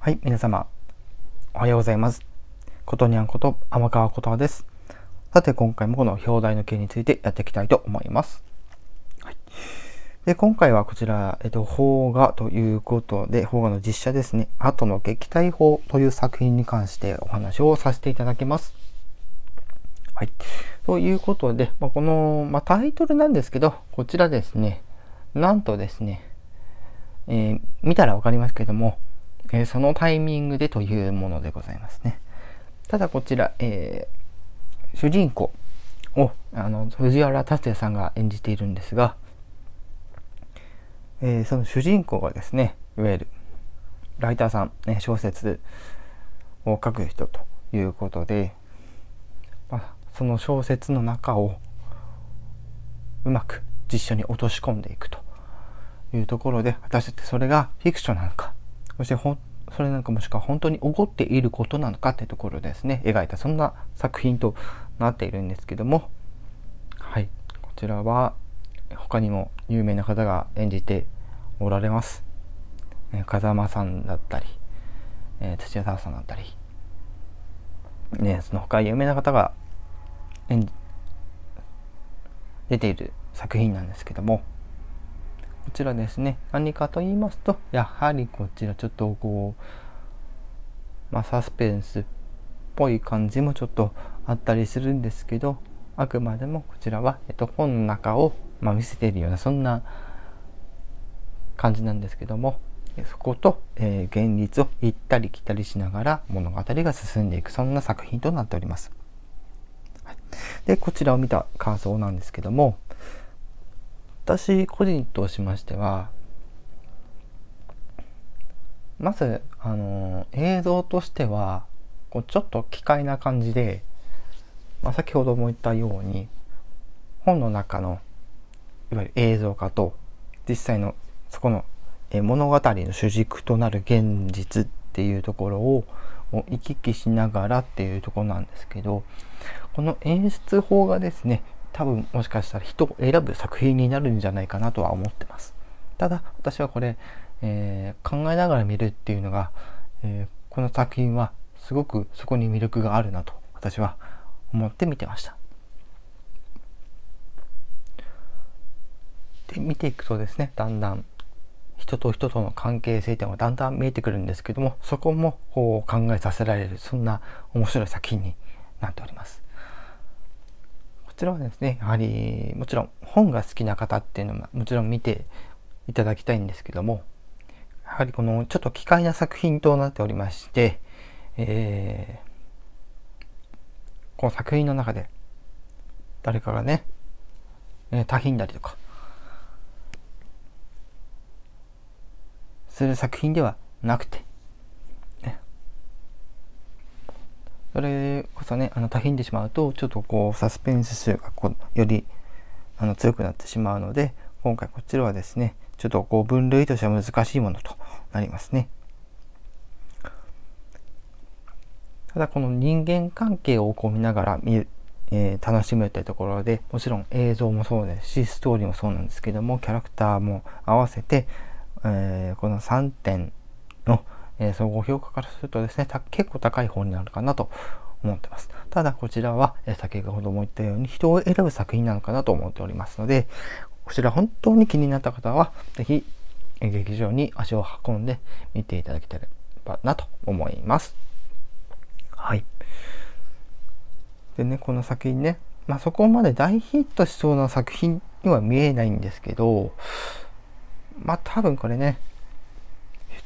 [0.00, 0.68] はい、皆様、
[1.52, 2.20] おはようございます。
[2.84, 4.64] ことにゃんこと天川ことです。
[5.34, 8.44] さて、今回もこの表題の件についてやっていきたいと思います。
[9.22, 9.36] はい、
[10.24, 18.74] で今回はこちら、えっと、邦画ということで、邦画の実写ですね、後の撃退法という作品に関してお話をさせていただきます。
[20.14, 20.30] はい。
[20.86, 24.80] ということで、まあ、この、まあ、タイトルなんですけど、こちらですね、
[25.34, 26.22] なんとですね、
[27.26, 28.96] えー、見たらわかりますけども、
[29.52, 32.20] えー、そのタイミングでというものでございますね。
[32.88, 35.52] ただこちら、えー、主人公
[36.16, 39.16] をあの藤原竜也さんが演じているんですが、
[41.20, 43.26] えー、その主人公がですねいわゆる
[44.18, 45.60] ライターさん、ね、小説
[46.64, 47.40] を書く人と
[47.72, 48.52] いうことで、
[49.70, 51.56] まあ、その小説の中を
[53.24, 55.18] うまく実写に落とし込んでいくと
[56.14, 58.54] いうところで果たしてそれがフィクションなのか
[58.96, 59.36] そしてほ
[59.76, 63.02] それなんかもしくは本当に起こっていることなのかってところですね。
[63.04, 64.54] 描いたそんな作品と
[64.98, 66.10] なっているんですけども。
[66.98, 67.28] はい。
[67.62, 68.34] こちらは
[68.96, 71.06] 他にも有名な方が演じて
[71.60, 72.24] おられます、
[73.26, 74.46] 風間さんだったり、
[75.40, 76.42] えー、土屋太鳳さんだったり。
[78.12, 79.52] ねその他有名な方が
[80.48, 80.66] 演
[82.70, 84.42] 出ている作品なんですけども。
[85.68, 92.04] こちらですね何かと言いますとやはりこちらちょっとこう、まあ、サスペンスっ
[92.74, 93.92] ぽい感じもちょっと
[94.24, 95.58] あったりするんですけど
[95.94, 99.82] あくまでもこちらは、えっと、本の中を、まあ、見せているようなそんな
[101.58, 102.58] 感じなんですけども
[103.04, 108.90] そこと、えー、現実を行ったり来たりしながら物語が進んでいくそんな作品となっております。
[110.02, 110.16] はい、
[110.64, 112.78] でこちらを見た感想なんですけども
[114.28, 116.10] 私個人としましては
[118.98, 121.64] まずあの映像としては
[122.10, 123.82] こうちょっと奇怪な感じで、
[124.82, 126.28] まあ、先ほども言ったように
[127.20, 128.00] 本の中の
[128.92, 129.94] いわゆる映像化と
[130.46, 130.94] 実際の
[131.30, 131.64] そこの
[132.12, 135.84] 物語の主軸となる現実っていうところを
[136.32, 139.04] 行き来しながらっていうところなんですけど
[139.72, 141.42] この演出法がですね
[141.72, 145.54] 多分もしかしたら人を選ぶ作品になるんじゃないかなとは思ってます。
[145.96, 146.96] ただ私はこれ、
[147.42, 149.50] えー、考えながら見るっていうのが、
[150.02, 153.96] えー、この作品はすごくそこに魅力があるなと私は
[154.52, 155.36] 思って見てました。
[159.48, 161.04] で見ていくとですねだんだん
[161.78, 167.20] 人と人との関係性というのがだんだん見えてくるんですけどもそこも考えさせられるそんな
[167.54, 168.34] 面白い作品に
[168.80, 169.42] なっております。
[171.18, 175.26] ちらはですね、やはりもちろん本が好きな方っていうのももちろん見て
[175.88, 177.02] いただきたいんですけども、
[177.84, 180.80] やはりこのちょっと奇怪な作品となっておりまして、
[181.36, 183.56] えー、
[184.16, 185.10] この作品の中で
[186.22, 186.84] 誰かがね、
[187.90, 188.76] えー、多品だりとか、
[192.68, 194.24] する作品ではなくて、
[197.78, 202.04] それこそねあの多品でしまうとちょっとこうサスペンス臭がこうより
[202.76, 207.76] あの強くなってしまうので今回こちらはですねちょっとこう分類としては難しいものと
[208.12, 208.68] なりますね。
[212.08, 214.66] ただこの人間関係をこう見ながら見る、
[215.12, 221.28] えー、楽しむというところでもちろん映像もそうですしストーリーもそうなんですけどもキャラクターも合わせて、
[221.84, 223.32] えー、この3点
[223.86, 224.02] の
[224.38, 227.50] えー、総合評価からするとですね、結構高い方になるかなと
[228.02, 228.48] 思ってます。
[228.70, 233.26] ただこちらは、えー、先ほども言ったように人を選ぶ作品なのかなと思っておりますので、
[233.84, 236.04] こちら本当に気になった方は、是非
[236.60, 238.18] 劇場に足を運んで
[238.54, 239.28] 見ていただけれ
[239.64, 240.94] ばなと思います。
[242.10, 242.44] はい。
[244.36, 249.72] でね、この作品ね、まあ、そこまで大ヒットしそうな作品には見えないんですけど、
[251.00, 251.98] まあ多分これね、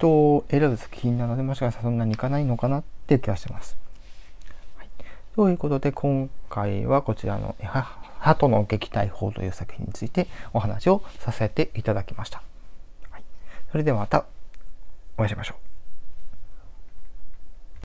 [0.02, 3.76] 人を選ぶ作品なのでもしかしたらそんなにいかないのかなっていう気がしてます。
[4.76, 4.88] はい、
[5.36, 7.54] ということで今回はこちらの
[8.18, 12.42] 「鳩の撃退法」という作品についてお話をさせていただきました。
[13.10, 13.24] はい、
[13.70, 14.24] それではまた
[15.16, 15.71] お会いしましょう。